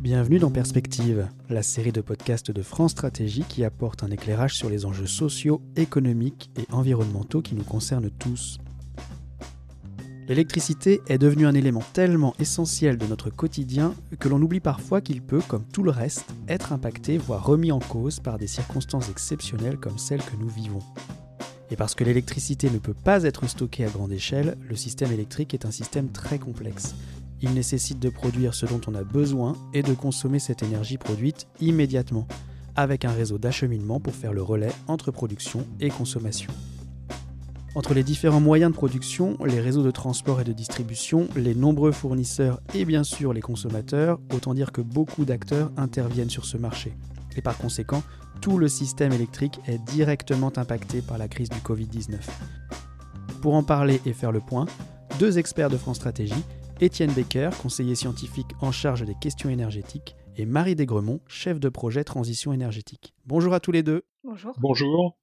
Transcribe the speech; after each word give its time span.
Bienvenue 0.00 0.38
dans 0.38 0.50
Perspective, 0.50 1.28
la 1.50 1.62
série 1.62 1.92
de 1.92 2.00
podcasts 2.00 2.50
de 2.50 2.62
France 2.62 2.92
Stratégie 2.92 3.44
qui 3.46 3.64
apporte 3.64 4.02
un 4.02 4.10
éclairage 4.10 4.54
sur 4.54 4.70
les 4.70 4.86
enjeux 4.86 5.06
sociaux, 5.06 5.60
économiques 5.76 6.50
et 6.56 6.64
environnementaux 6.72 7.42
qui 7.42 7.54
nous 7.54 7.64
concernent 7.64 8.08
tous. 8.08 8.60
L'électricité 10.26 11.02
est 11.08 11.18
devenue 11.18 11.46
un 11.46 11.52
élément 11.52 11.82
tellement 11.92 12.34
essentiel 12.38 12.96
de 12.96 13.04
notre 13.04 13.28
quotidien 13.28 13.94
que 14.18 14.30
l'on 14.30 14.40
oublie 14.40 14.60
parfois 14.60 15.02
qu'il 15.02 15.20
peut, 15.20 15.42
comme 15.46 15.66
tout 15.70 15.82
le 15.82 15.90
reste, 15.90 16.32
être 16.48 16.72
impacté, 16.72 17.18
voire 17.18 17.44
remis 17.44 17.70
en 17.70 17.78
cause 17.78 18.20
par 18.20 18.38
des 18.38 18.46
circonstances 18.46 19.10
exceptionnelles 19.10 19.76
comme 19.76 19.98
celles 19.98 20.24
que 20.24 20.36
nous 20.40 20.48
vivons. 20.48 20.82
Et 21.70 21.76
parce 21.76 21.94
que 21.94 22.04
l'électricité 22.04 22.70
ne 22.70 22.78
peut 22.78 22.94
pas 22.94 23.24
être 23.24 23.46
stockée 23.46 23.84
à 23.84 23.90
grande 23.90 24.12
échelle, 24.12 24.56
le 24.66 24.76
système 24.76 25.12
électrique 25.12 25.52
est 25.52 25.66
un 25.66 25.70
système 25.70 26.08
très 26.08 26.38
complexe. 26.38 26.94
Il 27.42 27.54
nécessite 27.54 27.98
de 27.98 28.10
produire 28.10 28.54
ce 28.54 28.66
dont 28.66 28.80
on 28.86 28.94
a 28.94 29.02
besoin 29.02 29.56
et 29.72 29.82
de 29.82 29.94
consommer 29.94 30.38
cette 30.38 30.62
énergie 30.62 30.98
produite 30.98 31.46
immédiatement, 31.60 32.26
avec 32.76 33.04
un 33.04 33.12
réseau 33.12 33.38
d'acheminement 33.38 34.00
pour 34.00 34.14
faire 34.14 34.32
le 34.32 34.42
relais 34.42 34.72
entre 34.88 35.10
production 35.10 35.66
et 35.80 35.88
consommation. 35.88 36.52
Entre 37.76 37.94
les 37.94 38.02
différents 38.02 38.40
moyens 38.40 38.72
de 38.72 38.76
production, 38.76 39.36
les 39.44 39.60
réseaux 39.60 39.84
de 39.84 39.92
transport 39.92 40.40
et 40.40 40.44
de 40.44 40.52
distribution, 40.52 41.28
les 41.36 41.54
nombreux 41.54 41.92
fournisseurs 41.92 42.60
et 42.74 42.84
bien 42.84 43.04
sûr 43.04 43.32
les 43.32 43.40
consommateurs, 43.40 44.18
autant 44.34 44.54
dire 44.54 44.72
que 44.72 44.80
beaucoup 44.80 45.24
d'acteurs 45.24 45.70
interviennent 45.76 46.30
sur 46.30 46.44
ce 46.44 46.56
marché. 46.56 46.92
Et 47.36 47.42
par 47.42 47.56
conséquent, 47.56 48.02
tout 48.40 48.58
le 48.58 48.66
système 48.66 49.12
électrique 49.12 49.60
est 49.68 49.78
directement 49.78 50.52
impacté 50.56 51.00
par 51.00 51.16
la 51.16 51.28
crise 51.28 51.48
du 51.48 51.58
Covid-19. 51.58 52.16
Pour 53.40 53.54
en 53.54 53.62
parler 53.62 54.00
et 54.04 54.12
faire 54.12 54.32
le 54.32 54.40
point, 54.40 54.66
deux 55.20 55.38
experts 55.38 55.70
de 55.70 55.76
France 55.76 55.98
Stratégie, 55.98 56.42
Étienne 56.82 57.12
Becker, 57.12 57.50
conseiller 57.60 57.94
scientifique 57.94 58.52
en 58.62 58.72
charge 58.72 59.04
des 59.04 59.14
questions 59.14 59.50
énergétiques, 59.50 60.16
et 60.38 60.46
Marie 60.46 60.74
Desgremont, 60.74 61.20
chef 61.28 61.60
de 61.60 61.68
projet 61.68 62.04
transition 62.04 62.54
énergétique. 62.54 63.12
Bonjour 63.26 63.52
à 63.52 63.60
tous 63.60 63.70
les 63.70 63.82
deux. 63.82 64.04
Bonjour. 64.24 64.54
Bonjour. 64.58 65.18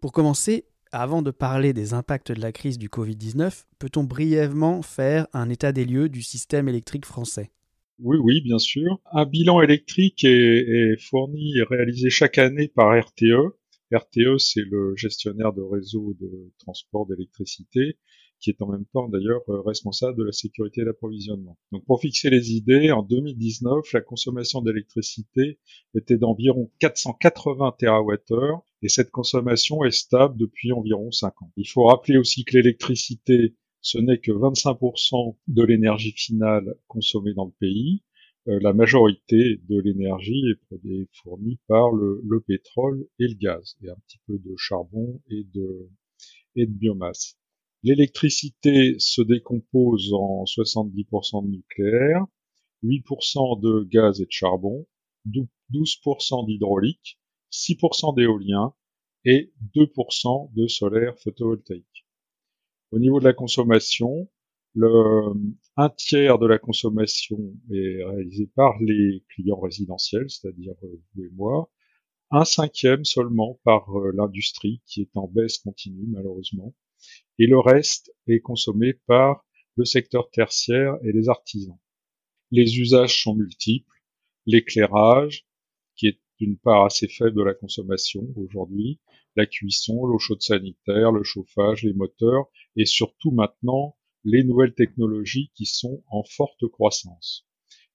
Pour 0.00 0.10
commencer, 0.10 0.64
avant 0.90 1.22
de 1.22 1.30
parler 1.30 1.72
des 1.74 1.94
impacts 1.94 2.32
de 2.32 2.40
la 2.40 2.50
crise 2.50 2.76
du 2.76 2.88
Covid-19, 2.88 3.66
peut-on 3.78 4.02
brièvement 4.02 4.82
faire 4.82 5.28
un 5.32 5.48
état 5.48 5.70
des 5.70 5.84
lieux 5.84 6.08
du 6.08 6.22
système 6.22 6.68
électrique 6.68 7.06
français? 7.06 7.52
Oui, 8.00 8.16
oui, 8.20 8.40
bien 8.40 8.58
sûr. 8.58 9.00
Un 9.12 9.26
bilan 9.26 9.62
électrique 9.62 10.24
est, 10.24 11.00
fourni 11.00 11.56
et 11.56 11.62
réalisé 11.62 12.10
chaque 12.10 12.38
année 12.38 12.66
par 12.66 12.98
RTE. 12.98 13.54
RTE, 13.92 14.38
c'est 14.38 14.64
le 14.68 14.96
gestionnaire 14.96 15.52
de 15.52 15.62
réseau 15.62 16.16
de 16.18 16.50
transport 16.58 17.06
d'électricité 17.06 17.96
qui 18.44 18.50
est 18.50 18.60
en 18.60 18.68
même 18.70 18.84
temps 18.92 19.08
d'ailleurs 19.08 19.40
euh, 19.48 19.62
responsable 19.62 20.18
de 20.18 20.24
la 20.24 20.32
sécurité 20.32 20.84
d'approvisionnement. 20.84 21.56
Donc 21.72 21.82
pour 21.86 22.02
fixer 22.02 22.28
les 22.28 22.52
idées, 22.52 22.92
en 22.92 23.02
2019, 23.02 23.90
la 23.94 24.02
consommation 24.02 24.60
d'électricité 24.60 25.58
était 25.94 26.18
d'environ 26.18 26.70
480 26.78 27.76
TWh 27.78 28.60
et 28.82 28.88
cette 28.90 29.10
consommation 29.10 29.82
est 29.84 29.96
stable 29.96 30.36
depuis 30.36 30.72
environ 30.72 31.10
5 31.10 31.40
ans. 31.40 31.52
Il 31.56 31.66
faut 31.66 31.84
rappeler 31.84 32.18
aussi 32.18 32.44
que 32.44 32.58
l'électricité, 32.58 33.56
ce 33.80 33.96
n'est 33.96 34.18
que 34.18 34.32
25% 34.32 35.36
de 35.48 35.62
l'énergie 35.62 36.12
finale 36.12 36.74
consommée 36.86 37.32
dans 37.32 37.46
le 37.46 37.54
pays. 37.58 38.02
Euh, 38.48 38.58
la 38.60 38.74
majorité 38.74 39.58
de 39.70 39.80
l'énergie 39.80 40.44
est 40.50 41.08
fournie 41.22 41.58
par 41.66 41.92
le, 41.92 42.20
le, 42.22 42.40
pétrole 42.40 43.06
et 43.18 43.26
le 43.26 43.34
gaz, 43.36 43.78
et 43.82 43.88
un 43.88 43.96
petit 44.06 44.20
peu 44.26 44.38
de 44.38 44.54
charbon 44.58 45.22
et 45.30 45.44
de 45.44 45.88
biomasse. 46.56 47.38
L'électricité 47.84 48.96
se 48.98 49.20
décompose 49.20 50.14
en 50.14 50.44
70% 50.44 51.44
de 51.44 51.50
nucléaire, 51.50 52.24
8% 52.82 53.60
de 53.60 53.84
gaz 53.84 54.22
et 54.22 54.24
de 54.24 54.30
charbon, 54.30 54.86
12% 55.28 56.46
d'hydraulique, 56.46 57.20
6% 57.52 58.16
d'éolien 58.16 58.72
et 59.26 59.52
2% 59.76 60.54
de 60.54 60.66
solaire 60.66 61.18
photovoltaïque. 61.18 62.06
Au 62.90 62.98
niveau 62.98 63.20
de 63.20 63.24
la 63.24 63.34
consommation, 63.34 64.30
le, 64.74 65.34
un 65.76 65.90
tiers 65.90 66.38
de 66.38 66.46
la 66.46 66.58
consommation 66.58 67.54
est 67.70 68.02
réalisé 68.02 68.46
par 68.46 68.78
les 68.80 69.22
clients 69.28 69.60
résidentiels, 69.60 70.30
c'est-à-dire 70.30 70.74
euh, 70.84 71.02
vous 71.14 71.24
et 71.24 71.30
moi, 71.34 71.70
un 72.30 72.46
cinquième 72.46 73.04
seulement 73.04 73.60
par 73.62 73.94
euh, 73.94 74.10
l'industrie 74.14 74.80
qui 74.86 75.02
est 75.02 75.16
en 75.16 75.28
baisse 75.28 75.58
continue 75.58 76.06
malheureusement, 76.08 76.74
et 77.38 77.46
le 77.46 77.58
reste 77.58 78.12
est 78.26 78.40
consommé 78.40 78.94
par 79.06 79.44
le 79.76 79.84
secteur 79.84 80.30
tertiaire 80.30 80.96
et 81.02 81.12
les 81.12 81.28
artisans. 81.28 81.78
Les 82.50 82.78
usages 82.78 83.22
sont 83.22 83.34
multiples, 83.34 83.90
l'éclairage, 84.46 85.46
qui 85.96 86.06
est 86.06 86.20
une 86.40 86.58
part 86.58 86.84
assez 86.84 87.08
faible 87.08 87.36
de 87.36 87.42
la 87.42 87.54
consommation 87.54 88.22
aujourd'hui, 88.36 89.00
la 89.36 89.46
cuisson, 89.46 90.06
l'eau 90.06 90.18
chaude 90.18 90.42
sanitaire, 90.42 91.10
le 91.10 91.24
chauffage, 91.24 91.82
les 91.82 91.92
moteurs, 91.92 92.46
et 92.76 92.84
surtout 92.84 93.32
maintenant 93.32 93.96
les 94.24 94.44
nouvelles 94.44 94.74
technologies 94.74 95.50
qui 95.54 95.66
sont 95.66 96.02
en 96.08 96.22
forte 96.24 96.66
croissance. 96.68 97.46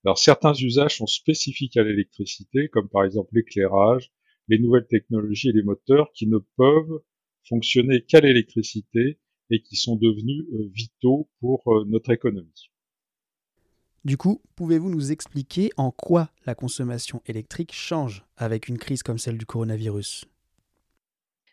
Alors 0.05 0.17
certains 0.17 0.53
usages 0.53 0.97
sont 0.97 1.07
spécifiques 1.07 1.77
à 1.77 1.83
l'électricité, 1.83 2.69
comme 2.69 2.89
par 2.89 3.03
exemple 3.03 3.29
l'éclairage, 3.33 4.11
les 4.47 4.59
nouvelles 4.59 4.87
technologies 4.87 5.49
et 5.49 5.53
les 5.53 5.63
moteurs 5.63 6.11
qui 6.13 6.27
ne 6.27 6.39
peuvent 6.57 7.01
fonctionner 7.47 8.01
qu'à 8.01 8.19
l'électricité 8.19 9.19
et 9.49 9.61
qui 9.61 9.75
sont 9.75 9.95
devenus 9.95 10.45
euh, 10.53 10.69
vitaux 10.73 11.29
pour 11.39 11.61
euh, 11.67 11.85
notre 11.87 12.11
économie. 12.11 12.69
Du 14.05 14.15
coup, 14.15 14.41
pouvez-vous 14.55 14.89
nous 14.89 15.11
expliquer 15.11 15.71
en 15.75 15.91
quoi 15.91 16.31
la 16.45 16.55
consommation 16.55 17.21
électrique 17.25 17.73
change 17.73 18.23
avec 18.37 18.69
une 18.69 18.77
crise 18.77 19.03
comme 19.03 19.17
celle 19.17 19.37
du 19.37 19.45
coronavirus? 19.45 20.25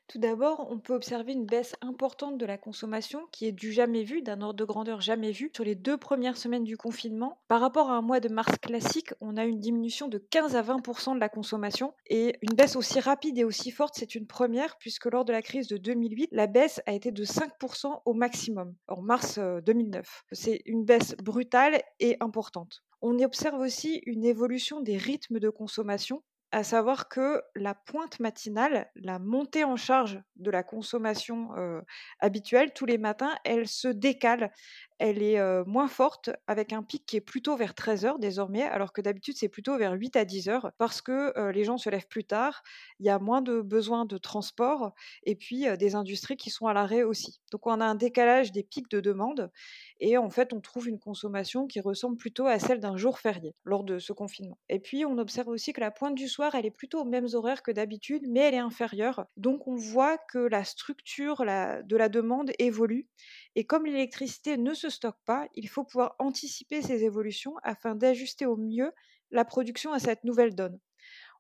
Tout 0.09 0.19
d'abord, 0.19 0.69
on 0.71 0.79
peut 0.79 0.95
observer 0.95 1.33
une 1.33 1.47
baisse 1.47 1.75
importante 1.81 2.39
de 2.39 2.47
la 2.47 2.59
consommation 2.59 3.27
qui 3.33 3.47
est 3.47 3.53
du 3.53 3.73
jamais 3.73 4.05
vu, 4.05 4.23
d'un 4.23 4.41
ordre 4.41 4.59
de 4.59 4.65
grandeur 4.65 5.01
jamais 5.01 5.33
vu, 5.33 5.51
sur 5.55 5.65
les 5.65 5.75
deux 5.75 5.97
premières 5.97 6.37
semaines 6.37 6.65
du 6.65 6.77
confinement. 6.77 7.41
Par 7.49 7.61
rapport 7.61 7.91
à 7.91 7.95
un 7.95 8.03
mois 8.03 8.21
de 8.21 8.29
mars 8.29 8.57
classique, 8.59 9.13
on 9.21 9.37
a 9.37 9.45
une 9.45 9.61
diminution 9.61 10.09
de 10.09 10.19
15 10.19 10.55
à 10.55 10.63
20% 10.63 11.15
de 11.15 11.21
la 11.21 11.29
consommation 11.29 11.93
et 12.07 12.39
une 12.43 12.55
baisse 12.55 12.77
aussi 12.77 13.01
rapide 13.01 13.39
et 13.39 13.45
aussi 13.45 13.71
forte, 13.71 13.95
c'est 13.97 14.15
une 14.15 14.27
première 14.27 14.77
puisque 14.79 15.07
lors 15.07 15.25
de 15.25 15.33
la 15.33 15.43
crise 15.43 15.69
de 15.69 15.77
2008, 15.77 16.29
la 16.33 16.47
baisse 16.47 16.81
a 16.87 16.93
été 16.93 17.11
de 17.11 17.25
5% 17.25 18.03
au 18.05 18.15
maximum 18.15 18.75
en 18.89 19.03
mars 19.03 19.39
2009. 19.39 20.07
Euh, 20.07 20.35
c'est 20.35 20.63
une 20.67 20.85
baisse 20.85 21.17
brutale 21.17 21.83
et 21.99 22.17
importante. 22.21 22.83
On 23.03 23.19
observe 23.19 23.61
aussi 23.61 24.03
une 24.07 24.25
évolution 24.25 24.81
des 24.81 24.97
rythmes 24.97 25.39
de 25.39 25.51
consommation 25.51 26.23
à 26.53 26.65
savoir 26.65 27.09
que 27.09 27.43
la 27.55 27.75
pointe 27.75 28.21
matinale, 28.21 28.91
la 28.95 29.19
montée 29.19 29.65
en 29.65 29.77
charge 29.77 30.21
de 30.37 30.51
la 30.51 30.63
consommation 30.63 31.51
habituelle 32.21 32.73
tous 32.73 32.87
les 32.87 32.99
matins, 32.99 33.37
elle 33.45 33.69
se 33.69 33.89
décale 33.89 34.53
elle 34.99 35.23
est 35.23 35.39
moins 35.67 35.89
forte, 35.89 36.31
avec 36.47 36.73
un 36.73 36.83
pic 36.83 37.05
qui 37.07 37.17
est 37.17 37.21
plutôt 37.21 37.57
vers 37.57 37.75
13h 37.75 38.19
désormais, 38.19 38.63
alors 38.63 38.93
que 38.93 39.01
d'habitude 39.01 39.37
c'est 39.37 39.49
plutôt 39.49 39.77
vers 39.77 39.93
8 39.93 40.17
à 40.17 40.25
10h, 40.25 40.71
parce 40.79 41.03
que 41.03 41.51
les 41.51 41.65
gens 41.65 41.79
se 41.79 41.91
lèvent 41.91 42.09
plus 42.09 42.25
tard, 42.25 42.63
il 43.01 43.07
y 43.07 43.11
a 43.11 43.19
moins 43.19 43.43
de 43.43 43.61
besoin 43.61 44.05
de 44.07 44.19
transport, 44.19 44.93
et 45.25 45.37
puis 45.37 45.67
des 45.79 45.95
industries 45.95 46.37
qui 46.37 46.51
sont 46.51 46.67
à 46.67 46.73
l'arrêt 46.73 47.03
aussi. 47.03 47.41
Donc 47.53 47.67
on 47.67 47.81
a 47.81 47.85
un 47.85 47.95
décalage 47.95 48.53
des 48.53 48.63
pics 48.63 48.91
de 48.91 49.01
demande, 49.01 49.51
et 50.01 50.17
en 50.19 50.31
fait 50.31 50.53
on 50.53 50.61
trouve 50.61 50.89
une 50.89 50.99
consommation 50.99 51.67
qui 51.67 51.81
ressemble 51.81 52.17
plutôt 52.17 52.47
à 52.47 52.59
celle 52.59 52.81
d'un 52.81 52.97
jour 52.97 53.19
férié 53.19 53.55
lors 53.65 53.85
de 53.85 53.99
ce 53.99 54.13
confinement. 54.13 54.59
Et 54.69 54.79
puis 54.79 55.05
on 55.05 55.19
observe 55.19 55.49
aussi 55.49 55.73
que 55.73 55.81
la 55.81 55.91
pointe 55.91 56.15
du 56.15 56.29
soir, 56.29 56.55
elle 56.55 56.67
est 56.67 56.71
plutôt 56.71 57.01
aux 57.01 57.05
mêmes 57.05 57.29
horaires 57.35 57.63
que 57.63 57.71
d'habitude, 57.71 58.23
mais 58.29 58.41
elle 58.41 58.55
est 58.55 58.59
inférieure. 58.59 59.27
Donc 59.37 59.67
on 59.69 59.77
voit 59.77 60.19
que 60.19 60.39
la 60.39 60.65
structure 60.65 61.45
de 61.45 61.97
la 61.97 62.09
demande 62.09 62.53
évolue, 62.59 63.09
et 63.57 63.65
comme 63.65 63.87
l'électricité 63.87 64.59
ne 64.59 64.75
se 64.75 64.91
stocke 64.91 65.19
pas, 65.25 65.49
il 65.55 65.67
faut 65.69 65.83
pouvoir 65.83 66.15
anticiper 66.19 66.83
ces 66.83 67.05
évolutions 67.05 67.55
afin 67.63 67.95
d'ajuster 67.95 68.45
au 68.45 68.57
mieux 68.57 68.93
la 69.31 69.47
production 69.47 69.93
à 69.93 69.99
cette 69.99 70.25
nouvelle 70.25 70.55
donne. 70.55 70.79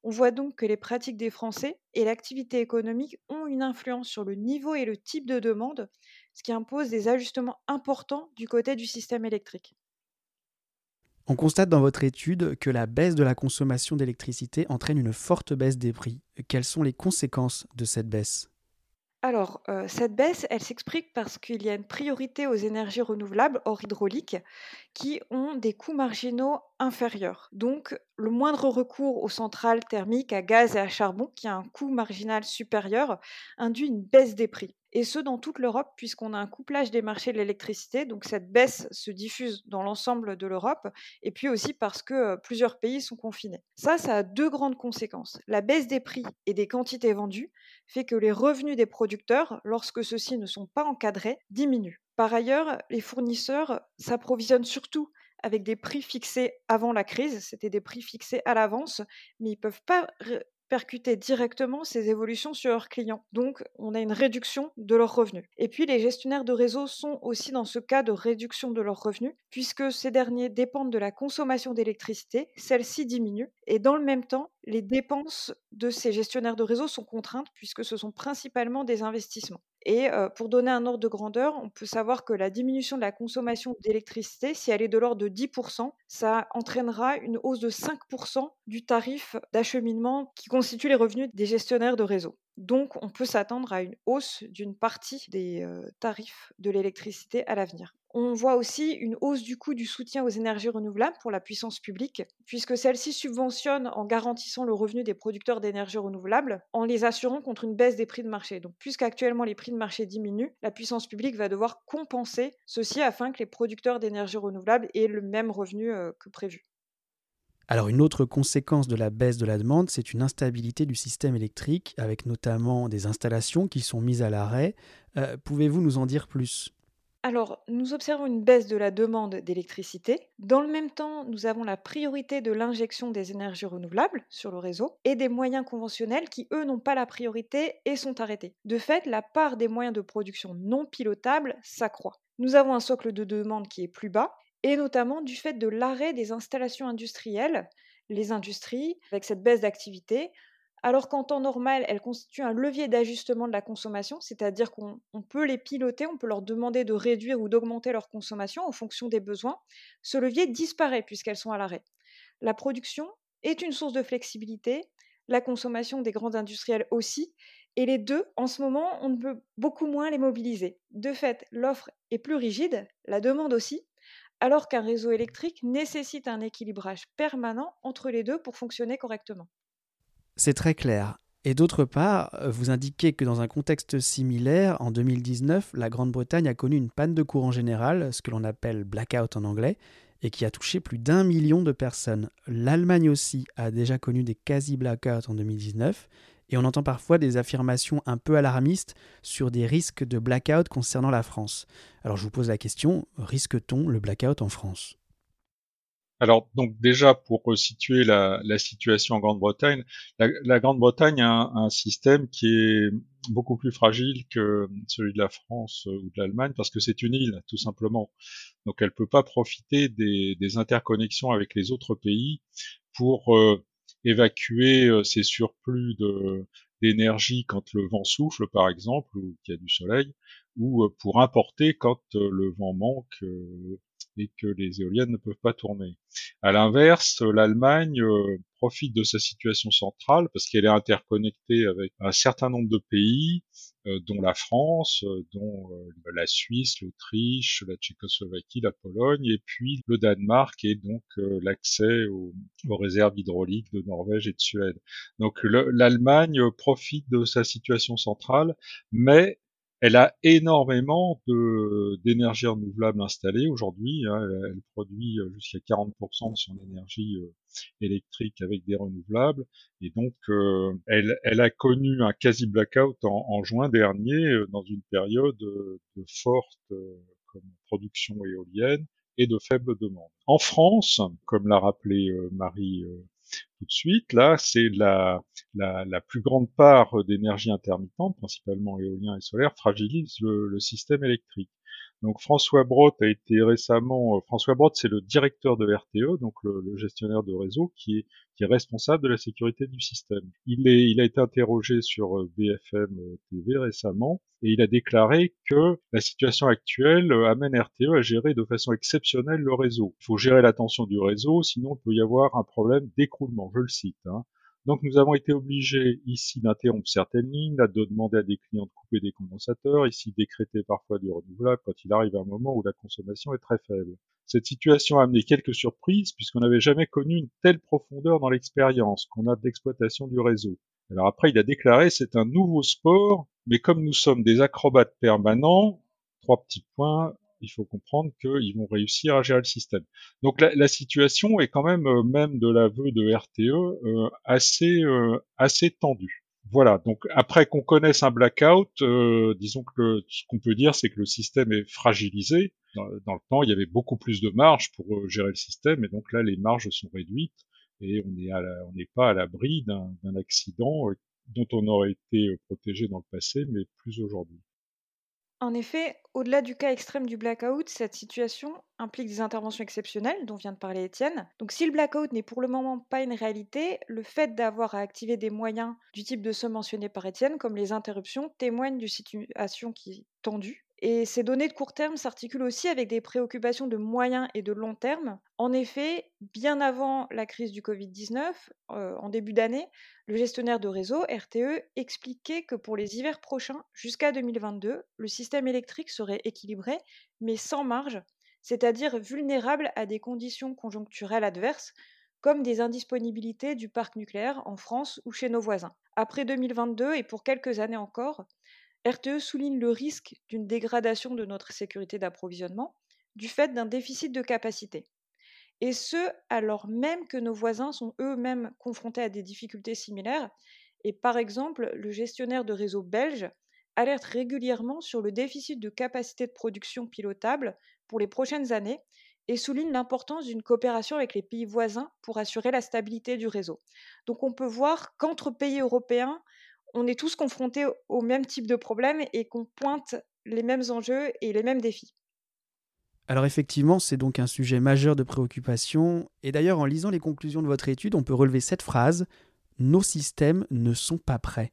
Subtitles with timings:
[0.02, 4.24] On voit donc que les pratiques des Français et l'activité économique ont une influence sur
[4.24, 5.90] le niveau et le type de demande,
[6.32, 9.76] ce qui impose des ajustements importants du côté du système électrique.
[11.26, 15.52] On constate dans votre étude que la baisse de la consommation d'électricité entraîne une forte
[15.52, 16.22] baisse des prix.
[16.48, 18.48] Quelles sont les conséquences de cette baisse?
[19.26, 23.82] Alors, cette baisse, elle s'explique parce qu'il y a une priorité aux énergies renouvelables hors
[23.82, 24.36] hydraulique
[24.94, 27.50] qui ont des coûts marginaux inférieurs.
[28.16, 31.88] Le moindre recours aux centrales thermiques à gaz et à charbon, qui a un coût
[31.88, 33.18] marginal supérieur,
[33.58, 34.74] induit une baisse des prix.
[34.92, 38.06] et ce dans toute l'Europe, puisqu'on a un couplage des marchés de l'électricité.
[38.06, 40.88] Donc cette baisse se diffuse dans l'ensemble de l'Europe,
[41.22, 43.62] et puis aussi parce que euh, plusieurs pays sont confinés.
[43.74, 45.38] Ça, ça a deux grandes conséquences.
[45.46, 47.52] La baisse des prix et des quantités vendues
[47.86, 52.00] fait que les revenus des producteurs, lorsque ceux-ci ne sont pas encadrés, diminuent.
[52.16, 55.12] Par ailleurs, les fournisseurs s'approvisionnent surtout
[55.46, 59.00] avec des prix fixés avant la crise, c'était des prix fixés à l'avance,
[59.38, 60.08] mais ils ne peuvent pas
[60.68, 63.24] percuter directement ces évolutions sur leurs clients.
[63.32, 65.44] Donc, on a une réduction de leurs revenus.
[65.56, 69.00] Et puis, les gestionnaires de réseau sont aussi dans ce cas de réduction de leurs
[69.00, 74.24] revenus, puisque ces derniers dépendent de la consommation d'électricité, celle-ci diminue, et dans le même
[74.24, 79.04] temps, les dépenses de ces gestionnaires de réseau sont contraintes, puisque ce sont principalement des
[79.04, 79.62] investissements.
[79.88, 83.12] Et pour donner un ordre de grandeur, on peut savoir que la diminution de la
[83.12, 88.50] consommation d'électricité, si elle est de l'ordre de 10%, ça entraînera une hausse de 5%
[88.66, 92.36] du tarif d'acheminement qui constitue les revenus des gestionnaires de réseau.
[92.56, 95.66] Donc, on peut s'attendre à une hausse d'une partie des
[96.00, 97.94] tarifs de l'électricité à l'avenir.
[98.18, 101.80] On voit aussi une hausse du coût du soutien aux énergies renouvelables pour la puissance
[101.80, 107.42] publique, puisque celle-ci subventionne en garantissant le revenu des producteurs d'énergie renouvelables, en les assurant
[107.42, 108.58] contre une baisse des prix de marché.
[108.58, 113.32] Donc, puisqu'actuellement les prix de marché diminuent, la puissance publique va devoir compenser ceci afin
[113.32, 116.64] que les producteurs d'énergie renouvelable aient le même revenu que prévu.
[117.68, 121.34] Alors une autre conséquence de la baisse de la demande, c'est une instabilité du système
[121.34, 124.76] électrique, avec notamment des installations qui sont mises à l'arrêt.
[125.16, 126.72] Euh, pouvez-vous nous en dire plus?
[127.24, 130.28] Alors, nous observons une baisse de la demande d'électricité.
[130.38, 134.58] Dans le même temps, nous avons la priorité de l'injection des énergies renouvelables sur le
[134.58, 138.54] réseau et des moyens conventionnels qui, eux, n'ont pas la priorité et sont arrêtés.
[138.64, 142.12] De fait, la part des moyens de production non pilotables s'accroît.
[142.38, 144.30] Nous avons un socle de demande qui est plus bas,
[144.62, 147.68] et notamment du fait de l'arrêt des installations industrielles,
[148.08, 150.30] les industries, avec cette baisse d'activité,
[150.82, 155.44] alors qu'en temps normal, elles constituent un levier d'ajustement de la consommation, c'est-à-dire qu'on peut
[155.44, 159.20] les piloter, on peut leur demander de réduire ou d'augmenter leur consommation en fonction des
[159.20, 159.58] besoins.
[160.02, 161.82] Ce levier disparaît puisqu'elles sont à l'arrêt.
[162.40, 163.08] La production
[163.42, 164.82] est une source de flexibilité,
[165.28, 167.34] la consommation des grands industriels aussi,
[167.76, 170.78] et les deux, en ce moment, on ne peut beaucoup moins les mobiliser.
[170.92, 173.86] De fait, l'offre est plus rigide, la demande aussi,
[174.40, 179.48] alors qu'un réseau électrique nécessite un équilibrage permanent entre les deux pour fonctionner correctement.
[180.36, 181.18] C'est très clair.
[181.44, 186.48] Et d'autre part, euh, vous indiquez que dans un contexte similaire, en 2019, la Grande-Bretagne
[186.48, 189.78] a connu une panne de courant général, ce que l'on appelle blackout en anglais,
[190.22, 192.30] et qui a touché plus d'un million de personnes.
[192.48, 196.08] L'Allemagne aussi a déjà connu des quasi-blackouts en 2019,
[196.48, 201.10] et on entend parfois des affirmations un peu alarmistes sur des risques de blackout concernant
[201.10, 201.66] la France.
[202.04, 204.96] Alors je vous pose la question, risque-t-on le blackout en France?
[206.18, 209.84] Alors donc déjà pour situer la, situation en Grande-Bretagne,
[210.18, 212.90] la, Grande-Bretagne a un, système qui est
[213.28, 217.12] beaucoup plus fragile que celui de la France ou de l'Allemagne parce que c'est une
[217.12, 218.10] île tout simplement.
[218.64, 222.40] Donc elle peut pas profiter des, interconnexions avec les autres pays
[222.96, 223.62] pour euh,
[224.06, 225.96] évacuer euh, ces surplus
[226.80, 230.14] d'énergie quand le vent souffle par exemple ou qu'il y a du soleil
[230.56, 233.22] ou euh, pour importer quand euh, le vent manque
[234.18, 235.98] et que les éoliennes ne peuvent pas tourner.
[236.40, 238.00] À l'inverse, l'Allemagne
[238.56, 243.42] profite de sa situation centrale parce qu'elle est interconnectée avec un certain nombre de pays,
[243.42, 243.45] euh,
[244.06, 249.82] dont la France, euh, dont euh, la Suisse, l'Autriche, la Tchécoslovaquie, la Pologne, et puis
[249.86, 252.32] le Danemark et donc l'accès aux,
[252.68, 254.78] réserves hydrauliques de Norvège et de Suède.
[255.18, 258.56] Donc l'Allemagne profite de sa situation centrale,
[258.92, 259.38] mais
[259.80, 261.20] elle a énormément
[262.04, 264.04] d'énergie renouvelable installée aujourd'hui.
[264.06, 264.26] Hein.
[264.46, 267.34] Elle, produit euh, jusqu'à 40% de son énergie euh,
[267.80, 269.44] électrique avec des renouvelables.
[269.82, 274.62] Et donc, euh, elle, elle, a connu un quasi blackout en, en juin dernier dans
[274.62, 278.86] une période de forte comme production éolienne
[279.18, 280.10] et de faible demande.
[280.26, 282.84] En France, comme l'a rappelé Marie
[283.58, 285.20] tout de suite, là, c'est la,
[285.54, 291.50] la, plus grande part d'énergie intermittente, principalement éolien et solaire, fragilise le système électrique.
[292.02, 296.34] Donc François Brotte a été récemment, euh, François Brotte c'est le directeur de RTE, donc
[296.44, 298.06] le, gestionnaire de réseau qui est,
[298.44, 300.30] responsable de la sécurité du système.
[300.44, 304.66] Il, est, il a été interrogé sur euh, BFM euh, TV récemment et il a
[304.66, 309.94] déclaré que la situation actuelle amène RTE à gérer de façon exceptionnelle le réseau.
[310.02, 313.50] Il faut gérer la tension du réseau, sinon il peut y avoir un problème d'écroulement,
[313.54, 313.96] je le cite.
[314.04, 314.24] Hein.
[314.66, 318.70] Donc nous avons été obligés ici d'interrompre certaines lignes, de demander à des clients de
[318.74, 322.72] couper des condensateurs, ici décréter parfois du renouvelable quand il arrive un moment où la
[322.72, 323.96] consommation est très faible.
[324.26, 329.06] Cette situation a amené quelques surprises puisqu'on n'avait jamais connu une telle profondeur dans l'expérience
[329.06, 330.58] qu'on a d'exploitation du réseau.
[330.90, 334.96] Alors après, il a déclaré c'est un nouveau sport, mais comme nous sommes des acrobates
[334.98, 335.80] permanents,
[336.22, 339.84] trois petits points, il faut comprendre qu'ils vont réussir à gérer le système.
[340.22, 345.18] Donc la, situation est quand même, euh, même de l'aveu de RTE, euh, assez, euh,
[345.36, 346.24] assez tendue.
[346.52, 348.70] Voilà, donc après qu'on connaisse un blackout,
[349.40, 352.54] disons que ce qu'on peut dire, c'est que le système est fragilisé.
[352.76, 355.88] Dans, le temps, il y avait beaucoup plus de marge pour gérer le système, et
[355.88, 357.34] donc là, les marges sont réduites,
[357.80, 360.90] et on n'est pas à l'abri d'un accident
[361.34, 364.38] dont on aurait été protégé dans le passé, mais plus aujourd'hui.
[365.40, 370.36] En effet, au-delà du cas extrême du blackout, cette situation implique des interventions exceptionnelles dont
[370.36, 371.26] vient de parler Étienne.
[371.38, 374.80] Donc si le blackout n'est pour le moment pas une réalité, le fait d'avoir à
[374.80, 378.88] activer des moyens du type de ceux mentionnés par Étienne, comme les interruptions, témoigne d'une
[378.88, 383.66] situation qui est tendue et ces données de court terme s'articulent aussi avec des préoccupations
[383.66, 385.18] de moyen et de long terme.
[385.38, 388.32] En effet, bien avant la crise du Covid-19,
[388.72, 389.66] euh, en début d'année,
[390.06, 395.48] le gestionnaire de réseau, RTE, expliquait que pour les hivers prochains, jusqu'à 2022, le système
[395.48, 396.78] électrique serait équilibré,
[397.20, 398.02] mais sans marge,
[398.42, 401.72] c'est-à-dire vulnérable à des conditions conjoncturelles adverses,
[402.20, 405.74] comme des indisponibilités du parc nucléaire en France ou chez nos voisins.
[405.96, 408.26] Après 2022 et pour quelques années encore,
[408.86, 412.76] RTE souligne le risque d'une dégradation de notre sécurité d'approvisionnement
[413.16, 414.86] du fait d'un déficit de capacité.
[415.60, 415.96] Et ce,
[416.28, 420.30] alors même que nos voisins sont eux-mêmes confrontés à des difficultés similaires.
[420.84, 423.28] Et par exemple, le gestionnaire de réseau belge
[423.74, 428.80] alerte régulièrement sur le déficit de capacité de production pilotable pour les prochaines années
[429.28, 433.60] et souligne l'importance d'une coopération avec les pays voisins pour assurer la stabilité du réseau.
[434.06, 436.22] Donc on peut voir qu'entre pays européens,
[436.76, 441.10] on est tous confrontés au même type de problème et qu'on pointe les mêmes enjeux
[441.20, 441.94] et les mêmes défis.
[443.08, 446.10] Alors effectivement, c'est donc un sujet majeur de préoccupation.
[446.22, 449.06] Et d'ailleurs, en lisant les conclusions de votre étude, on peut relever cette phrase
[449.58, 451.52] Nos systèmes ne sont pas prêts.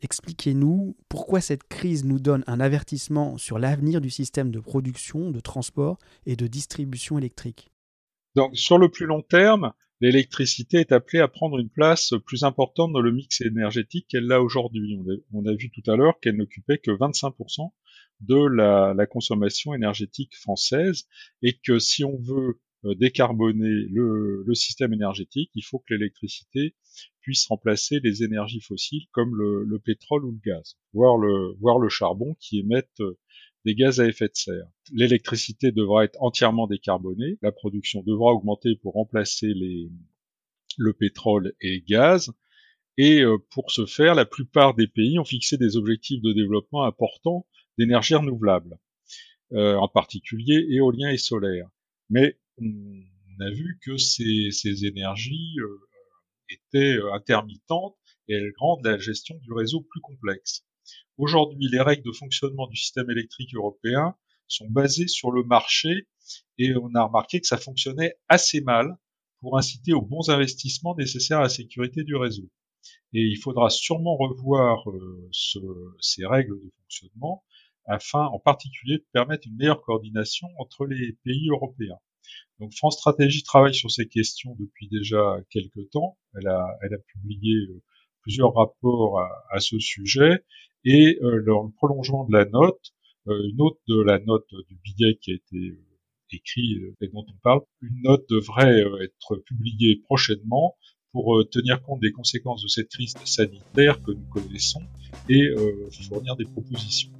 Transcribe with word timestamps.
Expliquez-nous 0.00 0.96
pourquoi 1.08 1.40
cette 1.40 1.64
crise 1.64 2.04
nous 2.04 2.18
donne 2.18 2.44
un 2.46 2.60
avertissement 2.60 3.38
sur 3.38 3.58
l'avenir 3.58 4.00
du 4.00 4.10
système 4.10 4.50
de 4.50 4.60
production, 4.60 5.30
de 5.30 5.40
transport 5.40 5.98
et 6.26 6.34
de 6.34 6.46
distribution 6.46 7.18
électrique. 7.18 7.70
Donc 8.34 8.56
sur 8.56 8.78
le 8.78 8.88
plus 8.88 9.06
long 9.06 9.22
terme, 9.22 9.72
l'électricité 10.02 10.78
est 10.78 10.90
appelée 10.90 11.20
à 11.20 11.28
prendre 11.28 11.60
une 11.60 11.68
place 11.68 12.12
plus 12.26 12.42
importante 12.42 12.92
dans 12.92 13.00
le 13.00 13.12
mix 13.12 13.40
énergétique 13.40 14.06
qu'elle 14.08 14.26
l'a 14.26 14.42
aujourd'hui. 14.42 14.98
On, 15.32 15.46
a 15.46 15.54
vu 15.54 15.70
tout 15.70 15.88
à 15.88 15.94
l'heure 15.94 16.18
qu'elle 16.18 16.36
n'occupait 16.36 16.78
que 16.78 16.90
25% 16.90 17.70
de 18.20 18.34
la, 18.34 19.06
consommation 19.06 19.74
énergétique 19.74 20.36
française 20.36 21.04
et 21.40 21.56
que 21.64 21.78
si 21.78 22.04
on 22.04 22.18
veut 22.18 22.60
euh, 22.84 22.96
décarboner 22.96 23.86
le, 23.92 24.44
système 24.54 24.92
énergétique, 24.92 25.52
il 25.54 25.62
faut 25.62 25.78
que 25.78 25.94
l'électricité 25.94 26.74
puisse 27.20 27.46
remplacer 27.46 28.00
les 28.02 28.24
énergies 28.24 28.60
fossiles 28.60 29.06
comme 29.12 29.36
le, 29.36 29.78
pétrole 29.78 30.24
ou 30.24 30.32
le 30.32 30.40
gaz, 30.44 30.76
voire 30.92 31.16
le, 31.16 31.54
voire 31.60 31.78
le 31.78 31.88
charbon 31.88 32.34
qui 32.40 32.58
émettent 32.58 33.02
des 33.64 33.74
gaz 33.74 34.00
à 34.00 34.06
effet 34.06 34.28
de 34.28 34.34
serre. 34.34 34.66
L'électricité 34.92 35.72
devra 35.72 36.04
être 36.04 36.20
entièrement 36.20 36.66
décarbonée, 36.66 37.38
la 37.42 37.52
production 37.52 38.02
devra 38.02 38.32
augmenter 38.32 38.76
pour 38.76 38.94
remplacer 38.94 39.52
le 40.78 40.92
pétrole 40.92 41.54
et 41.60 41.76
le 41.76 41.84
gaz, 41.86 42.32
et 42.98 43.22
euh, 43.22 43.38
pour 43.50 43.70
ce 43.70 43.86
faire, 43.86 44.14
la 44.14 44.26
plupart 44.26 44.74
des 44.74 44.86
pays 44.86 45.18
ont 45.18 45.24
fixé 45.24 45.56
des 45.56 45.76
objectifs 45.76 46.20
de 46.20 46.32
développement 46.32 46.84
importants 46.84 47.46
d'énergie 47.78 48.14
renouvelable, 48.14 48.78
euh, 49.52 49.76
en 49.76 49.88
particulier 49.88 50.66
éolien 50.68 51.10
et 51.10 51.18
solaire. 51.18 51.68
Mais 52.10 52.38
on 52.58 53.40
a 53.40 53.50
vu 53.50 53.78
que 53.82 53.96
ces, 53.96 54.50
ces 54.50 54.84
énergies 54.84 55.56
euh, 55.60 55.80
étaient 56.50 56.98
intermittentes 57.14 57.96
et 58.28 58.34
elles 58.34 58.52
rendent 58.58 58.84
la 58.84 58.98
gestion 58.98 59.38
du 59.38 59.52
réseau 59.52 59.80
plus 59.80 60.00
complexe. 60.00 60.66
Aujourd'hui, 61.18 61.68
les 61.70 61.80
règles 61.80 62.04
de 62.04 62.12
fonctionnement 62.12 62.66
du 62.66 62.76
système 62.76 63.10
électrique 63.10 63.54
européen 63.54 64.16
sont 64.48 64.68
basées 64.68 65.08
sur 65.08 65.30
le 65.30 65.42
marché 65.44 66.08
et 66.58 66.74
on 66.76 66.94
a 66.94 67.04
remarqué 67.04 67.40
que 67.40 67.46
ça 67.46 67.58
fonctionnait 67.58 68.14
assez 68.28 68.60
mal 68.60 68.96
pour 69.40 69.58
inciter 69.58 69.92
aux 69.92 70.02
bons 70.02 70.30
investissements 70.30 70.94
nécessaires 70.96 71.38
à 71.38 71.42
la 71.42 71.48
sécurité 71.48 72.04
du 72.04 72.16
réseau. 72.16 72.48
Et 73.12 73.20
il 73.20 73.36
faudra 73.36 73.70
sûrement 73.70 74.16
revoir 74.16 74.88
euh, 74.90 75.28
ce, 75.32 75.58
ces 76.00 76.24
règles 76.26 76.58
de 76.60 76.70
fonctionnement 76.80 77.44
afin 77.84 78.24
en 78.26 78.38
particulier 78.38 78.98
de 78.98 79.06
permettre 79.12 79.46
une 79.46 79.56
meilleure 79.56 79.82
coordination 79.82 80.48
entre 80.58 80.86
les 80.86 81.12
pays 81.24 81.48
européens. 81.50 81.98
Donc 82.58 82.72
France 82.74 82.96
Stratégie 82.96 83.42
travaille 83.42 83.74
sur 83.74 83.90
ces 83.90 84.08
questions 84.08 84.56
depuis 84.58 84.88
déjà 84.88 85.36
quelques 85.50 85.90
temps. 85.90 86.16
Elle 86.34 86.48
a, 86.48 86.64
elle 86.82 86.94
a 86.94 86.98
publié 86.98 87.54
euh, 87.54 87.82
plusieurs 88.22 88.54
rapports 88.54 89.20
à, 89.20 89.28
à 89.50 89.60
ce 89.60 89.78
sujet 89.78 90.44
et 90.84 91.18
euh, 91.22 91.42
dans 91.46 91.64
le 91.64 91.70
prolongement 91.70 92.24
de 92.24 92.32
la 92.32 92.44
note, 92.44 92.92
euh, 93.28 93.48
une 93.52 93.60
autre 93.60 93.78
de 93.88 94.00
la 94.00 94.18
note 94.18 94.48
du 94.68 94.78
billet 94.82 95.18
qui 95.20 95.32
a 95.32 95.34
été 95.34 95.56
euh, 95.56 95.78
écrit 96.32 96.80
et 97.00 97.08
dont 97.08 97.24
on 97.28 97.38
parle, 97.42 97.60
une 97.82 98.02
note 98.04 98.24
devrait 98.30 98.82
être 99.02 99.36
publiée 99.44 99.96
prochainement 99.96 100.76
pour 101.12 101.44
tenir 101.50 101.82
compte 101.82 102.00
des 102.00 102.10
conséquences 102.10 102.62
de 102.62 102.68
cette 102.68 102.88
crise 102.88 103.12
sanitaire 103.26 104.02
que 104.02 104.12
nous 104.12 104.24
connaissons 104.32 104.80
et 105.28 105.50
fournir 106.08 106.36
des 106.36 106.46
propositions. 106.46 107.10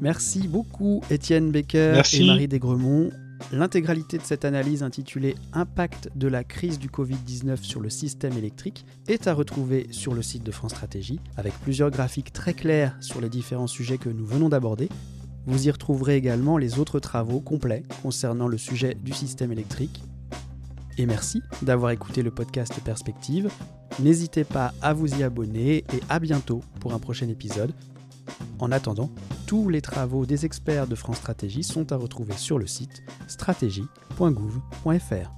Merci 0.00 0.48
beaucoup 0.48 1.00
Étienne 1.08 1.52
Becker 1.52 2.02
et 2.12 2.26
Marie 2.26 2.48
Desgremont. 2.48 3.12
L'intégralité 3.52 4.18
de 4.18 4.22
cette 4.22 4.44
analyse 4.44 4.82
intitulée 4.82 5.34
Impact 5.52 6.10
de 6.14 6.28
la 6.28 6.44
crise 6.44 6.78
du 6.78 6.88
Covid-19 6.88 7.62
sur 7.62 7.80
le 7.80 7.88
système 7.88 8.36
électrique 8.36 8.84
est 9.06 9.26
à 9.26 9.34
retrouver 9.34 9.86
sur 9.90 10.14
le 10.14 10.22
site 10.22 10.42
de 10.42 10.50
France 10.50 10.72
Stratégie, 10.72 11.20
avec 11.36 11.54
plusieurs 11.60 11.90
graphiques 11.90 12.32
très 12.32 12.52
clairs 12.52 12.96
sur 13.00 13.20
les 13.20 13.28
différents 13.28 13.66
sujets 13.66 13.98
que 13.98 14.10
nous 14.10 14.26
venons 14.26 14.48
d'aborder. 14.48 14.88
Vous 15.46 15.66
y 15.66 15.70
retrouverez 15.70 16.16
également 16.16 16.58
les 16.58 16.78
autres 16.78 17.00
travaux 17.00 17.40
complets 17.40 17.84
concernant 18.02 18.48
le 18.48 18.58
sujet 18.58 18.96
du 19.02 19.12
système 19.12 19.50
électrique. 19.50 20.02
Et 20.98 21.06
merci 21.06 21.42
d'avoir 21.62 21.92
écouté 21.92 22.22
le 22.22 22.30
podcast 22.30 22.74
Perspective. 22.84 23.48
N'hésitez 24.00 24.44
pas 24.44 24.74
à 24.82 24.92
vous 24.92 25.14
y 25.14 25.22
abonner 25.22 25.78
et 25.78 26.00
à 26.10 26.18
bientôt 26.18 26.60
pour 26.80 26.92
un 26.92 26.98
prochain 26.98 27.28
épisode. 27.28 27.72
En 28.58 28.72
attendant, 28.72 29.10
tous 29.46 29.68
les 29.68 29.80
travaux 29.80 30.26
des 30.26 30.44
experts 30.44 30.86
de 30.86 30.94
France 30.94 31.18
Stratégie 31.18 31.62
sont 31.62 31.92
à 31.92 31.96
retrouver 31.96 32.36
sur 32.36 32.58
le 32.58 32.66
site 32.66 33.02
stratégie.gouv.fr. 33.28 35.37